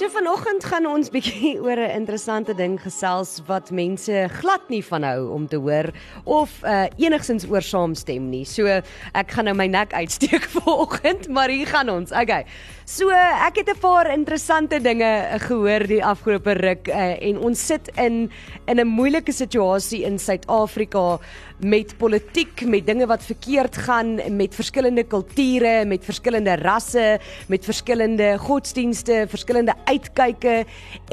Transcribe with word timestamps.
So 0.00 0.08
vanoggend 0.08 0.64
gaan 0.64 0.86
ons 0.88 1.10
bietjie 1.12 1.58
oor 1.64 1.76
'n 1.76 1.92
interessante 1.92 2.54
ding 2.56 2.78
gesels 2.80 3.42
wat 3.44 3.68
mense 3.68 4.22
glad 4.40 4.70
nie 4.72 4.80
van 4.80 5.04
hou 5.04 5.28
om 5.28 5.44
te 5.44 5.60
hoor 5.60 5.92
of 6.24 6.48
uh 6.64 6.86
enigsins 6.96 7.44
oor 7.44 7.60
saamstem 7.60 8.30
nie. 8.32 8.46
So 8.48 8.64
ek 8.64 9.36
gaan 9.36 9.44
nou 9.44 9.54
my 9.54 9.66
nek 9.68 9.92
uitsteek 9.92 10.48
vanoggend, 10.56 11.28
maar 11.28 11.52
hier 11.52 11.68
gaan 11.68 11.92
ons. 11.92 12.16
Okay. 12.16 12.46
So 12.88 13.12
ek 13.12 13.60
het 13.60 13.68
'n 13.68 13.78
paar 13.78 14.08
interessante 14.10 14.80
dinge 14.80 15.38
gehoor 15.46 15.86
die 15.86 16.02
afgelope 16.02 16.52
ruk 16.56 16.88
uh, 16.88 17.20
en 17.22 17.38
ons 17.38 17.66
sit 17.66 17.92
in 17.96 18.32
in 18.66 18.80
'n 18.80 18.86
moeilike 18.86 19.32
situasie 19.32 20.02
in 20.02 20.18
Suid-Afrika 20.18 21.20
met 21.60 21.94
politiek, 21.98 22.64
met 22.64 22.86
dinge 22.86 23.06
wat 23.06 23.22
verkeerd 23.22 23.76
gaan, 23.76 24.36
met 24.36 24.54
verskillende 24.54 25.04
kulture, 25.04 25.84
met 25.84 26.04
verskillende 26.04 26.56
rasse, 26.56 27.20
met 27.48 27.64
verskillende 27.64 28.38
godsdienste, 28.38 29.26
verskillende 29.28 29.74
uitkyke 29.90 30.64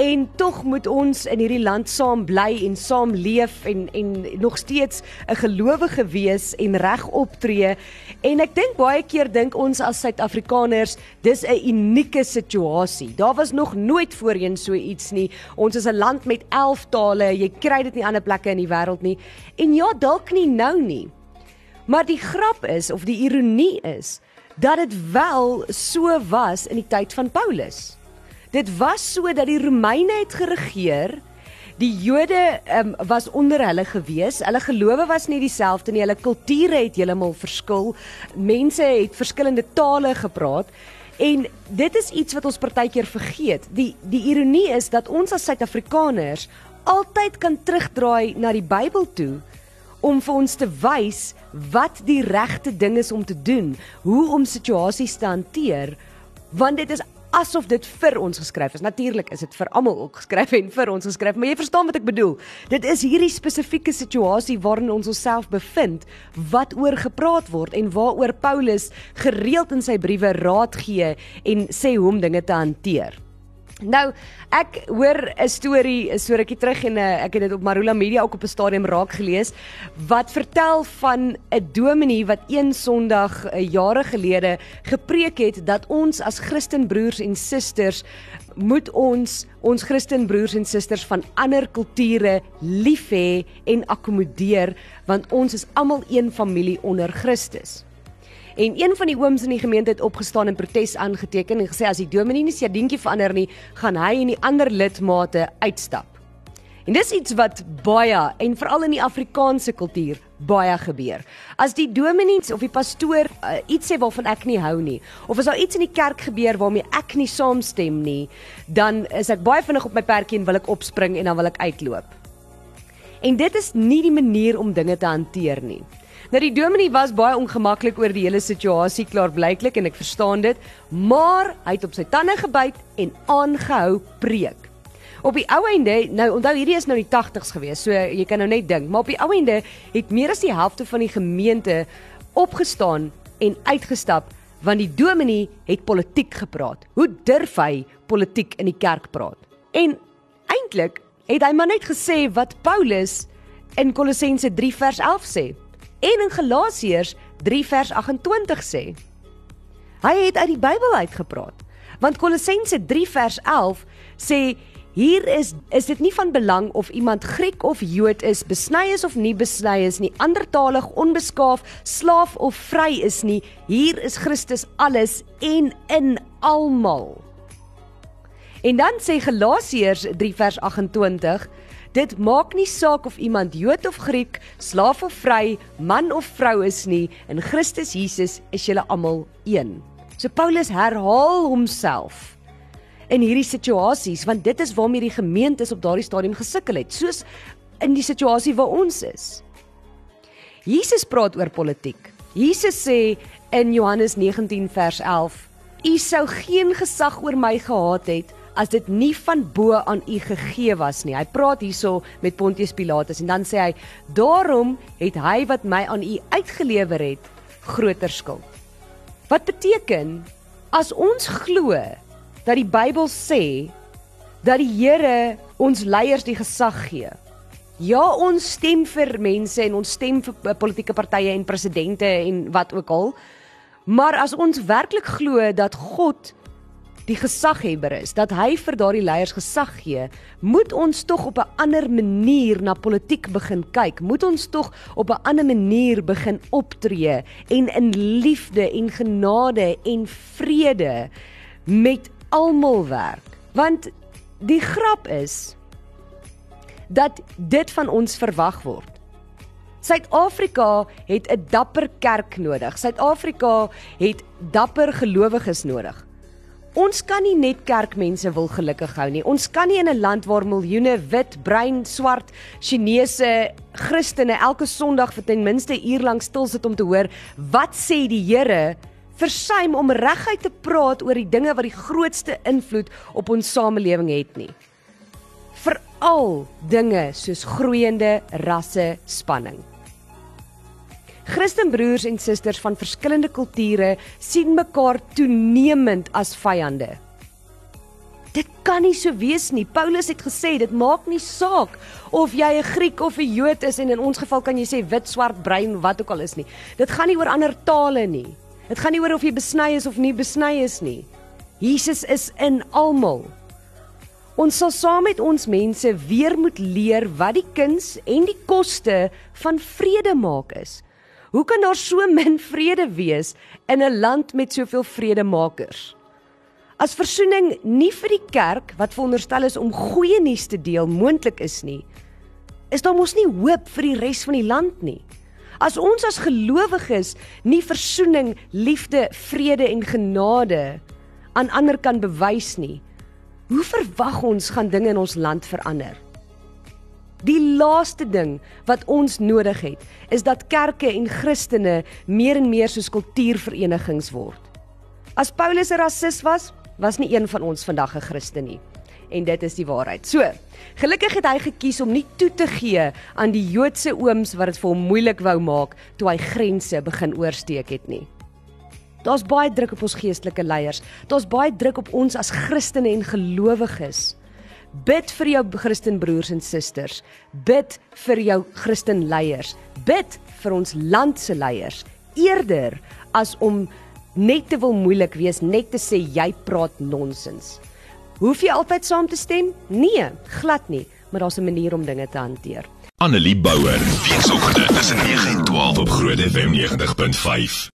en 0.01 0.25
tog 0.39 0.61
moet 0.63 0.87
ons 0.87 1.25
in 1.25 1.41
hierdie 1.41 1.61
land 1.63 1.89
saam 1.89 2.25
bly 2.29 2.51
en 2.67 2.77
saam 2.79 3.15
leef 3.17 3.65
en 3.69 3.87
en 3.97 4.13
nog 4.39 4.57
steeds 4.57 5.01
'n 5.27 5.35
gelowige 5.35 6.05
wees 6.05 6.55
en 6.55 6.77
reg 6.77 7.07
optree. 7.07 7.75
En 8.21 8.39
ek 8.39 8.55
dink 8.55 8.77
baie 8.77 9.03
keer 9.03 9.31
dink 9.31 9.55
ons 9.55 9.79
as 9.79 9.99
Suid-Afrikaners, 9.99 10.97
dis 11.21 11.43
'n 11.43 11.69
unieke 11.69 12.23
situasie. 12.23 13.15
Daar 13.15 13.33
was 13.33 13.51
nog 13.51 13.75
nooit 13.75 14.13
voorheen 14.13 14.57
so 14.57 14.73
iets 14.73 15.11
nie. 15.11 15.31
Ons 15.55 15.75
is 15.75 15.85
'n 15.85 15.97
land 15.97 16.25
met 16.25 16.43
11 16.49 16.85
tale. 16.89 17.37
Jy 17.37 17.49
kry 17.59 17.83
dit 17.83 17.95
nie 17.95 18.05
ander 18.05 18.21
plekke 18.21 18.49
in 18.49 18.57
die 18.57 18.67
wêreld 18.67 19.01
nie. 19.01 19.17
En 19.55 19.73
ja, 19.73 19.93
dalk 19.99 20.31
nie 20.31 20.47
nou 20.47 20.81
nie. 20.81 21.09
Maar 21.85 22.05
die 22.05 22.17
grap 22.17 22.65
is 22.65 22.91
of 22.91 23.03
die 23.03 23.17
ironie 23.29 23.81
is 23.81 24.19
dat 24.55 24.77
dit 24.77 25.11
wel 25.11 25.63
so 25.67 26.19
was 26.29 26.67
in 26.67 26.75
die 26.75 26.87
tyd 26.87 27.13
van 27.13 27.31
Paulus. 27.31 27.96
Dit 28.51 28.69
was 28.77 29.03
so 29.13 29.33
dat 29.33 29.49
die 29.49 29.59
Romeine 29.59 30.21
het 30.21 30.33
geregeer. 30.33 31.17
Die 31.77 31.91
Jode 32.01 32.59
um, 32.73 32.95
was 33.07 33.29
onder 33.29 33.61
hulle 33.67 33.85
gewees. 33.85 34.39
Hulle 34.39 34.61
gelowe 34.63 35.05
was 35.05 35.27
nie 35.27 35.39
dieselfde 35.43 35.91
nie. 35.91 36.01
Hulle 36.01 36.15
kulture 36.15 36.79
het 36.79 36.95
heeltemal 36.97 37.35
verskil. 37.37 37.91
Mense 38.35 38.87
het 38.87 39.17
verskillende 39.17 39.65
tale 39.73 40.15
gepraat. 40.15 40.71
En 41.17 41.45
dit 41.67 41.95
is 41.95 42.09
iets 42.09 42.37
wat 42.37 42.45
ons 42.45 42.57
partykeer 42.61 43.05
vergeet. 43.09 43.67
Die 43.75 43.91
die 44.01 44.23
ironie 44.31 44.69
is 44.73 44.89
dat 44.93 45.09
ons 45.09 45.33
as 45.35 45.45
Suid-Afrikaners 45.49 46.47
altyd 46.87 47.37
kan 47.43 47.57
terugdraai 47.67 48.37
na 48.39 48.53
die 48.55 48.63
Bybel 48.63 49.05
toe 49.13 49.41
om 49.99 50.21
vir 50.23 50.39
ons 50.39 50.55
te 50.55 50.67
wys 50.81 51.21
wat 51.73 51.99
die 52.07 52.21
regte 52.23 52.71
ding 52.71 52.95
is 53.01 53.11
om 53.11 53.25
te 53.25 53.35
doen, 53.35 53.73
hoe 54.05 54.23
om 54.31 54.45
situasies 54.45 55.17
te 55.19 55.25
hanteer, 55.25 55.95
want 56.53 56.77
dit 56.77 56.93
is 56.93 57.01
asof 57.35 57.67
dit 57.67 57.85
vir 58.01 58.17
ons 58.21 58.39
geskryf 58.39 58.77
is. 58.77 58.83
Natuurlik 58.85 59.29
is 59.35 59.43
dit 59.45 59.59
vir 59.59 59.69
almal 59.75 59.99
ook 60.05 60.21
geskryf 60.21 60.53
en 60.57 60.71
vir 60.71 60.91
ons 60.93 61.09
geskryf, 61.09 61.35
maar 61.35 61.51
jy 61.51 61.59
verstaan 61.59 61.89
wat 61.89 61.99
ek 61.99 62.07
bedoel. 62.07 62.37
Dit 62.71 62.87
is 62.87 63.03
hierdie 63.07 63.31
spesifieke 63.31 63.93
situasie 63.95 64.57
waarin 64.63 64.91
ons 64.93 65.11
onsself 65.11 65.49
bevind 65.53 66.07
wat 66.51 66.75
oor 66.77 66.97
gepraat 66.97 67.51
word 67.53 67.77
en 67.77 67.91
waaroor 67.93 68.33
Paulus 68.33 68.89
gereeld 69.21 69.75
in 69.75 69.85
sy 69.85 69.99
briewe 70.01 70.33
raad 70.39 70.77
gee 70.79 71.15
en 71.43 71.67
sê 71.73 71.97
hoe 71.97 72.11
om 72.13 72.21
dinge 72.23 72.43
te 72.43 72.55
hanteer. 72.55 73.26
Nou, 73.77 74.09
ek 74.49 74.87
hoor 74.89 75.33
'n 75.37 75.47
storie, 75.47 76.09
'n 76.09 76.17
storieetjie 76.17 76.57
terug 76.57 76.83
en 76.83 76.97
uh, 76.97 77.23
ek 77.23 77.33
het 77.33 77.41
dit 77.43 77.53
op 77.53 77.61
Marula 77.61 77.93
Media 77.93 78.21
ook 78.21 78.33
op 78.33 78.43
'n 78.43 78.47
stadium 78.47 78.85
raak 78.85 79.11
gelees 79.11 79.53
wat 80.07 80.31
vertel 80.31 80.83
van 80.83 81.37
'n 81.51 81.69
dominee 81.71 82.25
wat 82.25 82.39
een 82.47 82.73
Sondag 82.73 83.45
uh, 83.45 83.71
jare 83.71 84.03
gelede 84.03 84.57
gepreek 84.81 85.37
het 85.37 85.65
dat 85.65 85.85
ons 85.87 86.21
as 86.21 86.39
Christenbroers 86.39 87.19
en 87.19 87.35
susters 87.35 88.03
moet 88.55 88.89
ons 88.89 89.45
ons 89.61 89.83
Christenbroers 89.83 90.55
en 90.55 90.65
susters 90.65 91.05
van 91.05 91.23
ander 91.35 91.67
kulture 91.69 92.41
lief 92.61 93.09
hê 93.09 93.45
en 93.65 93.85
akkommodeer 93.85 94.75
want 95.05 95.31
ons 95.31 95.53
is 95.53 95.67
almal 95.73 96.03
een 96.09 96.31
familie 96.31 96.79
onder 96.81 97.11
Christus. 97.11 97.86
En 98.57 98.73
een 98.81 98.95
van 98.97 99.05
die 99.05 99.17
ooms 99.17 99.43
in 99.43 99.49
die 99.53 99.59
gemeente 99.59 99.91
het 99.93 100.01
opgestaan 100.01 100.47
en 100.47 100.55
protes 100.55 100.95
aangeteken 100.95 101.59
en 101.59 101.67
gesê 101.69 101.85
as 101.85 101.99
die 102.01 102.07
dominee 102.09 102.41
nie 102.47 102.53
sy 102.55 102.65
dingetjie 102.73 102.97
verander 103.03 103.35
nie, 103.37 103.45
gaan 103.77 103.99
hy 104.01 104.15
en 104.23 104.31
die 104.31 104.37
ander 104.41 104.71
lidmate 104.73 105.43
uitstap. 105.61 106.17
En 106.87 106.95
dis 106.95 107.11
iets 107.13 107.35
wat 107.37 107.61
baie 107.85 108.21
en 108.41 108.55
veral 108.57 108.87
in 108.87 108.95
die 108.95 109.01
Afrikaanse 109.03 109.75
kultuur 109.77 110.17
baie 110.49 110.73
gebeur. 110.81 111.21
As 111.61 111.75
die 111.77 111.85
dominees 111.91 112.49
of 112.55 112.63
die 112.65 112.71
pastoor 112.73 113.29
uh, 113.29 113.59
iets 113.69 113.91
sê 113.91 113.99
waarvan 114.01 114.25
ek 114.33 114.47
nie 114.49 114.57
hou 114.63 114.79
nie, 114.81 114.97
of 115.27 115.37
as 115.37 115.51
daar 115.51 115.61
iets 115.61 115.77
in 115.77 115.85
die 115.85 115.93
kerk 115.93 116.25
gebeur 116.31 116.57
waarmee 116.57 116.87
ek 116.97 117.13
nie 117.19 117.29
saamstem 117.29 118.01
nie, 118.01 118.25
dan 118.65 119.03
is 119.13 119.29
ek 119.29 119.45
baie 119.45 119.61
vinnig 119.67 119.85
op 119.85 119.93
my 119.93 120.05
perdjie 120.07 120.41
en 120.41 120.49
wil 120.49 120.57
ek 120.57 120.71
opspring 120.73 121.19
en 121.19 121.29
dan 121.29 121.37
wil 121.37 121.51
ek 121.51 121.61
uitloop. 121.61 122.09
En 123.21 123.37
dit 123.37 123.61
is 123.61 123.71
nie 123.77 124.01
die 124.07 124.15
manier 124.17 124.57
om 124.57 124.73
dinge 124.73 124.97
te 124.97 125.13
hanteer 125.13 125.61
nie. 125.61 125.83
Nou 126.27 126.41
die 126.43 126.51
dominee 126.51 126.91
was 126.91 127.13
baie 127.15 127.37
ongemaklik 127.39 127.99
oor 128.01 128.11
die 128.11 128.25
hele 128.25 128.41
situasie 128.43 129.05
klaarblyklik 129.07 129.77
en 129.79 129.85
ek 129.87 129.95
verstaan 129.95 130.41
dit, 130.43 130.57
maar 130.91 131.53
hy 131.63 131.77
het 131.77 131.85
op 131.87 131.93
sy 131.95 132.03
tande 132.11 132.33
gebyt 132.35 132.75
en 132.99 133.13
aangehou 133.31 134.01
preek. 134.19 134.65
Op 135.23 135.37
die 135.39 135.45
ou 135.55 135.61
einde, 135.69 135.93
nou 136.11 136.25
onthou 136.35 136.51
hierdie 136.57 136.75
is 136.75 136.87
nou 136.89 136.97
die 136.99 137.07
80's 137.07 137.53
gewees, 137.55 137.79
so 137.79 137.95
jy 137.95 138.25
kan 138.27 138.43
nou 138.43 138.47
net 138.51 138.67
dink, 138.67 138.89
maar 138.91 139.05
op 139.05 139.11
die 139.13 139.19
ou 139.23 139.29
einde 139.31 139.61
het 139.93 140.11
meer 140.11 140.33
as 140.33 140.43
die 140.43 140.51
helfte 140.51 140.83
van 140.89 141.05
die 141.05 141.13
gemeente 141.13 141.77
opgestaan 142.35 143.07
en 143.39 143.55
uitgestap 143.69 144.33
want 144.65 144.81
die 144.81 144.89
dominee 144.99 145.45
het 145.67 145.85
politiek 145.85 146.33
gepraat. 146.33 146.83
Hoe 146.97 147.07
durf 147.29 147.55
hy 147.61 147.85
politiek 148.09 148.55
in 148.59 148.67
die 148.67 148.75
kerk 148.75 149.11
praat? 149.13 149.37
En 149.71 149.95
eintlik 150.51 150.99
het 151.29 151.45
hy 151.45 151.53
maar 151.55 151.69
net 151.71 151.87
gesê 151.87 152.25
wat 152.33 152.57
Paulus 152.67 153.21
in 153.79 153.93
Kolossense 153.95 154.51
3 154.57 154.73
vers 154.75 154.99
11 154.99 155.29
sê 155.29 155.45
en 155.99 156.23
in 156.25 156.31
Galasiërs 156.31 157.15
3 157.43 157.65
vers 157.65 157.91
28 157.91 158.63
sê. 158.63 158.83
Hy 160.01 160.15
het 160.25 160.37
uit 160.37 160.53
die 160.53 160.61
Bybel 160.61 160.93
uitgepraat. 160.93 161.65
Want 161.99 162.17
Kolossense 162.17 162.85
3 162.85 163.09
vers 163.09 163.39
11 163.43 163.85
sê 164.21 164.41
hier 164.97 165.27
is 165.29 165.53
is 165.69 165.85
dit 165.85 165.99
nie 166.01 166.13
van 166.13 166.31
belang 166.33 166.71
of 166.73 166.89
iemand 166.89 167.23
Griek 167.23 167.63
of 167.63 167.81
Jood 167.81 168.23
is, 168.25 168.43
besny 168.45 168.89
is 168.93 169.03
of 169.03 169.15
nie 169.15 169.35
besny 169.35 169.85
is 169.85 169.99
nie, 170.01 170.09
andertalig, 170.17 170.87
onbeskaaf, 170.97 171.61
slaaf 171.83 172.35
of 172.35 172.55
vry 172.55 172.97
is 173.05 173.21
nie. 173.21 173.43
Hier 173.67 174.01
is 174.03 174.17
Christus 174.17 174.65
alles 174.77 175.21
en 175.39 175.73
in 175.93 176.17
almal. 176.39 177.26
En 178.61 178.77
dan 178.79 178.97
sê 179.03 179.19
Galasiërs 179.21 180.07
3 180.17 180.33
vers 180.35 180.59
28 180.59 181.47
Dit 181.97 182.17
maak 182.21 182.53
nie 182.53 182.67
saak 182.69 183.07
of 183.09 183.17
iemand 183.17 183.55
Jood 183.57 183.87
of 183.87 183.95
Griek, 184.05 184.37
slaaf 184.61 185.01
of 185.03 185.13
vry, 185.23 185.57
man 185.79 186.11
of 186.13 186.27
vrou 186.37 186.61
is 186.65 186.85
nie, 186.85 187.07
in 187.31 187.41
Christus 187.41 187.95
Jesus 187.97 188.39
is 188.53 188.67
julle 188.67 188.83
almal 188.93 189.23
een. 189.49 189.79
So 190.17 190.29
Paulus 190.29 190.69
herhaal 190.69 191.47
homself 191.49 192.35
in 193.13 193.23
hierdie 193.23 193.45
situasies 193.47 194.25
want 194.27 194.43
dit 194.43 194.59
is 194.59 194.73
waarmee 194.75 195.05
die 195.05 195.13
gemeente 195.13 195.65
op 195.71 195.81
daardie 195.81 196.05
stadium 196.05 196.35
gesukkel 196.35 196.81
het, 196.81 196.93
soos 196.93 197.23
in 197.81 197.95
die 197.95 198.05
situasie 198.05 198.55
waar 198.57 198.73
ons 198.73 199.01
is. 199.07 199.27
Jesus 200.67 201.05
praat 201.07 201.37
oor 201.39 201.49
politiek. 201.53 202.11
Jesus 202.35 202.77
sê 202.83 203.15
in 203.55 203.71
Johannes 203.73 204.17
19 204.19 204.67
vers 204.69 204.99
11: 204.99 205.37
U 205.87 205.93
sou 205.97 206.25
geen 206.43 206.73
gesag 206.75 207.21
oor 207.23 207.37
my 207.39 207.55
gehad 207.63 208.09
het 208.11 208.33
as 208.57 208.71
dit 208.73 208.87
nie 208.89 209.13
van 209.15 209.43
bo 209.53 209.77
aan 209.77 210.01
u 210.09 210.19
gegee 210.19 210.75
was 210.75 211.03
nie. 211.05 211.15
Hy 211.15 211.25
praat 211.31 211.61
hierso 211.61 212.01
met 212.23 212.37
Pontius 212.39 212.73
Pilatus 212.75 213.21
en 213.21 213.29
dan 213.29 213.45
sê 213.45 213.61
hy: 213.61 213.71
"Daarom 214.13 214.77
het 214.99 215.15
hy 215.15 215.45
wat 215.45 215.63
my 215.63 215.85
aan 215.85 216.03
u 216.03 216.17
uitgelewer 216.29 216.99
het, 216.99 217.23
groter 217.61 218.09
skuld." 218.09 218.43
Wat 219.29 219.45
beteken 219.45 220.23
as 220.71 220.91
ons 220.91 221.27
glo 221.27 221.75
dat 222.45 222.55
die 222.55 222.65
Bybel 222.65 223.07
sê 223.11 223.69
dat 224.41 224.57
die 224.57 224.71
Here 224.71 225.37
ons 225.57 225.83
leiers 225.83 226.23
die 226.23 226.35
gesag 226.35 226.89
gee? 226.89 227.11
Ja, 227.77 228.01
ons 228.15 228.53
stem 228.57 228.85
vir 228.85 229.19
mense 229.19 229.61
en 229.61 229.75
ons 229.77 229.91
stem 229.91 230.21
vir 230.25 230.55
politieke 230.57 230.95
partye 230.97 231.29
en 231.35 231.45
presidente 231.45 232.05
en 232.05 232.47
wat 232.51 232.73
ook 232.73 232.89
al. 232.89 233.13
Maar 233.85 234.17
as 234.23 234.33
ons 234.33 234.63
werklik 234.65 235.05
glo 235.05 235.51
dat 235.53 235.75
God 235.75 236.33
die 237.07 237.15
gesaghebber 237.15 237.93
is, 238.01 238.11
dat 238.17 238.33
hy 238.35 238.57
vir 238.59 238.75
daardie 238.79 239.03
leiers 239.05 239.31
gesag 239.37 239.71
gee, 239.79 240.07
moet 240.43 240.73
ons 240.75 241.05
tog 241.07 241.25
op 241.29 241.39
'n 241.39 241.49
ander 241.55 241.89
manier 241.89 242.61
na 242.61 242.73
politiek 242.73 243.31
begin 243.31 243.63
kyk. 243.71 244.01
Moet 244.01 244.23
ons 244.23 244.47
tog 244.47 244.73
op 244.95 245.09
'n 245.09 245.21
ander 245.23 245.45
manier 245.45 246.03
begin 246.03 246.39
optree 246.51 247.23
en 247.47 247.67
in 247.67 247.89
liefde 247.95 248.71
en 248.71 248.89
genade 248.89 249.77
en 249.83 250.07
vrede 250.07 251.09
met 251.63 252.09
almal 252.29 252.87
werk. 252.87 253.37
Want 253.51 253.89
die 254.39 254.61
grap 254.61 255.07
is 255.07 255.55
dat 256.87 257.21
dit 257.35 257.71
van 257.71 257.87
ons 257.87 258.17
verwag 258.17 258.61
word. 258.61 258.91
Suid-Afrika 259.81 260.85
het 261.05 261.31
'n 261.31 261.45
dapper 261.49 261.89
kerk 261.99 262.37
nodig. 262.37 262.77
Suid-Afrika 262.77 263.69
het 263.97 264.23
dapper 264.51 264.93
gelowiges 264.93 265.63
nodig. 265.63 266.06
Ons 266.77 266.99
kan 267.01 267.23
nie 267.25 267.33
net 267.33 267.63
kerkmense 267.65 268.29
wil 268.35 268.45
gelukkig 268.53 268.91
hou 268.99 269.07
nie. 269.09 269.23
Ons 269.25 269.47
kan 269.49 269.65
nie 269.67 269.79
in 269.81 269.89
'n 269.89 269.99
land 269.99 270.25
waar 270.29 270.45
miljoene 270.45 270.99
wit, 271.09 271.37
bruin, 271.43 271.83
swart, 271.85 272.29
Chinese 272.61 273.51
Christene 273.73 274.37
elke 274.37 274.67
Sondag 274.67 275.11
vir 275.13 275.23
ten 275.23 275.43
minste 275.43 275.73
'n 275.73 275.81
uur 275.81 276.01
lank 276.01 276.21
stil 276.21 276.45
sit 276.45 276.65
om 276.65 276.75
te 276.75 276.83
hoor 276.83 277.09
wat 277.35 277.73
sê 277.73 278.07
die 278.07 278.21
Here 278.21 278.77
versuim 279.15 279.73
om 279.75 279.89
reguit 279.91 280.41
te 280.41 280.51
praat 280.61 281.01
oor 281.01 281.15
die 281.15 281.29
dinge 281.29 281.55
wat 281.55 281.63
die 281.63 281.71
grootste 281.71 282.37
invloed 282.45 282.89
op 283.13 283.29
ons 283.29 283.51
samelewing 283.51 284.09
het 284.09 284.37
nie. 284.37 284.53
Veral 285.53 286.45
dinge 286.69 287.09
soos 287.13 287.43
groeiende 287.43 288.21
rasse 288.31 288.97
spanning. 289.05 289.76
Christenbroers 291.27 292.05
en 292.07 292.19
susters 292.19 292.59
van 292.63 292.77
verskillende 292.79 293.27
kulture 293.27 293.97
sien 294.19 294.53
mekaar 294.55 295.01
toenemend 295.17 296.07
as 296.15 296.31
vyande. 296.39 296.93
Dit 298.31 298.47
kan 298.63 298.83
nie 298.85 298.93
so 298.95 299.11
wees 299.17 299.49
nie. 299.51 299.65
Paulus 299.65 300.07
het 300.11 300.21
gesê 300.23 300.53
dit 300.61 300.71
maak 300.71 301.07
nie 301.09 301.19
saak 301.19 301.75
of 302.11 302.33
jy 302.33 302.59
'n 302.59 302.63
Griek 302.63 303.01
of 303.01 303.17
'n 303.17 303.33
Jood 303.33 303.63
is 303.63 303.79
en 303.79 303.89
in 303.89 303.99
ons 303.99 304.17
geval 304.17 304.41
kan 304.41 304.57
jy 304.57 304.65
sê 304.65 304.89
wit, 304.89 305.07
swart, 305.07 305.43
bruin, 305.43 305.81
wat 305.81 306.01
ook 306.01 306.11
al 306.11 306.21
is 306.21 306.35
nie. 306.35 306.45
Dit 306.77 306.89
gaan 306.89 307.07
nie 307.07 307.17
oor 307.17 307.27
ander 307.27 307.55
tale 307.65 308.07
nie. 308.07 308.35
Dit 308.69 308.79
gaan 308.79 308.91
nie 308.91 309.01
oor 309.01 309.13
of 309.13 309.23
jy 309.23 309.31
besny 309.31 309.75
is 309.75 309.85
of 309.85 309.97
nie 309.97 310.13
besny 310.13 310.63
is 310.63 310.81
nie. 310.81 311.05
Jesus 311.59 312.03
is 312.03 312.31
in 312.39 312.63
almal. 312.71 313.25
Ons 314.37 314.57
sal 314.57 314.71
saam 314.71 315.03
met 315.03 315.19
ons 315.19 315.47
mense 315.47 315.93
weer 316.07 316.37
moet 316.37 316.59
leer 316.59 317.07
wat 317.17 317.33
die 317.33 317.45
kuns 317.53 317.97
en 318.05 318.25
die 318.25 318.37
koste 318.45 319.09
van 319.33 319.57
vrede 319.59 320.13
maak 320.15 320.51
is. 320.51 320.83
Hoe 321.31 321.43
kan 321.45 321.61
daar 321.61 321.75
so 321.75 322.07
min 322.07 322.39
vrede 322.39 322.87
wees 322.95 323.33
in 323.67 323.81
'n 323.83 323.99
land 323.99 324.33
met 324.33 324.53
soveel 324.53 324.83
vredemakers? 324.83 325.95
As 326.77 326.95
versoening 326.95 327.57
nie 327.63 327.91
vir 327.91 328.09
die 328.09 328.25
kerk 328.31 328.73
wat 328.77 328.93
veronderstel 328.93 329.43
is 329.43 329.57
om 329.57 329.73
goeie 329.73 330.21
nuus 330.21 330.47
te 330.47 330.61
deel 330.61 330.87
moontlik 330.87 331.39
is 331.39 331.63
nie, 331.63 331.85
is 332.69 332.81
daar 332.81 332.93
mos 332.93 333.15
nie 333.15 333.25
hoop 333.25 333.67
vir 333.67 333.83
die 333.83 333.99
res 333.99 334.23
van 334.23 334.33
die 334.33 334.45
land 334.45 334.81
nie. 334.81 335.01
As 335.59 335.77
ons 335.77 336.05
as 336.05 336.19
gelowiges 336.21 337.15
nie 337.43 337.61
versoening, 337.61 338.35
liefde, 338.51 339.07
vrede 339.11 339.67
en 339.67 339.81
genade 339.81 340.79
aan 341.33 341.49
ander 341.49 341.77
kan 341.77 341.99
bewys 341.99 342.57
nie, 342.57 342.81
hoe 343.49 343.63
verwag 343.63 344.23
ons 344.23 344.49
gaan 344.49 344.69
dinge 344.69 344.89
in 344.89 344.97
ons 344.97 345.15
land 345.15 345.45
verander? 345.45 346.06
Die 347.27 347.41
laaste 347.59 348.05
ding 348.07 348.37
wat 348.69 348.85
ons 348.87 349.17
nodig 349.19 349.59
het, 349.65 349.81
is 350.13 350.23
dat 350.23 350.45
kerke 350.47 350.87
en 350.87 351.09
Christene 351.11 351.81
meer 352.07 352.39
en 352.39 352.47
meer 352.47 352.71
soos 352.71 352.87
kultuurverenigings 352.93 354.13
word. 354.15 354.39
As 355.19 355.31
Paulus 355.31 355.71
'n 355.71 355.79
rasis 355.81 356.21
was, 356.23 356.53
was 356.77 356.99
nie 356.99 357.11
een 357.15 357.27
van 357.27 357.41
ons 357.41 357.65
vandag 357.65 357.95
'n 357.95 358.01
Christen 358.01 358.45
nie. 358.45 358.59
En 359.09 359.23
dit 359.23 359.43
is 359.43 359.55
die 359.55 359.65
waarheid. 359.65 360.07
So, 360.07 360.31
gelukkig 360.75 361.13
het 361.13 361.25
hy 361.25 361.39
gekies 361.39 361.81
om 361.81 361.91
nie 361.91 362.05
toe 362.15 362.29
te 362.33 362.47
gee 362.47 362.91
aan 363.15 363.31
die 363.31 363.49
Joodse 363.51 363.95
ooms 363.95 364.33
wat 364.33 364.45
dit 364.45 364.57
vir 364.57 364.69
hom 364.69 364.87
moeilik 364.87 365.19
wou 365.19 365.39
maak 365.39 365.75
toe 365.97 366.09
hy 366.09 366.17
grense 366.17 366.81
begin 366.81 367.17
oorsteek 367.17 367.69
het 367.69 367.87
nie. 367.87 368.07
Daar's 369.03 369.23
baie 369.23 369.53
druk 369.53 369.71
op 369.71 369.81
ons 369.81 369.95
geestelike 369.95 370.43
leiers. 370.43 370.81
Daar's 371.07 371.27
baie 371.27 371.55
druk 371.55 371.77
op 371.77 371.93
ons 371.93 372.15
as 372.15 372.29
Christene 372.29 372.89
en 372.89 373.03
gelowiges. 373.03 374.15
Bid 374.85 375.11
vir 375.11 375.27
jou 375.27 375.43
Christenbroers 375.63 376.31
en 376.31 376.41
susters. 376.41 377.01
Bid 377.45 377.79
vir 378.05 378.19
jou 378.19 378.43
Christenleiers. 378.53 379.55
Bid 379.85 380.19
vir 380.41 380.53
ons 380.53 380.73
land 380.75 381.19
se 381.19 381.35
leiers 381.35 381.83
eerder 382.17 382.79
as 383.13 383.35
om 383.39 383.67
net 384.17 384.49
te 384.49 384.57
wil 384.61 384.73
moeilik 384.73 385.15
wees, 385.19 385.41
net 385.41 385.71
te 385.71 385.81
sê 385.81 385.99
jy 386.01 386.31
praat 386.47 386.79
nonsens. 386.81 387.57
Hoef 388.17 388.41
jy 388.41 388.49
altyd 388.53 388.85
saam 388.85 389.07
te 389.09 389.17
stem? 389.17 389.51
Nee, 389.69 390.09
glad 390.41 390.69
nie, 390.73 390.87
maar 391.11 391.21
daar's 391.21 391.37
'n 391.37 391.45
manier 391.45 391.73
om 391.73 391.85
dinge 391.85 392.07
te 392.09 392.17
hanteer. 392.17 392.65
Annelie 392.97 393.37
Bouwer, 393.37 393.79
weekoggend 394.09 394.67
tussen 394.67 394.97
9 394.97 395.29
en 395.29 395.45
12 395.45 395.77
op 395.77 395.89
Groot 395.89 396.19
FM 396.19 396.51
90.5. 396.51 397.69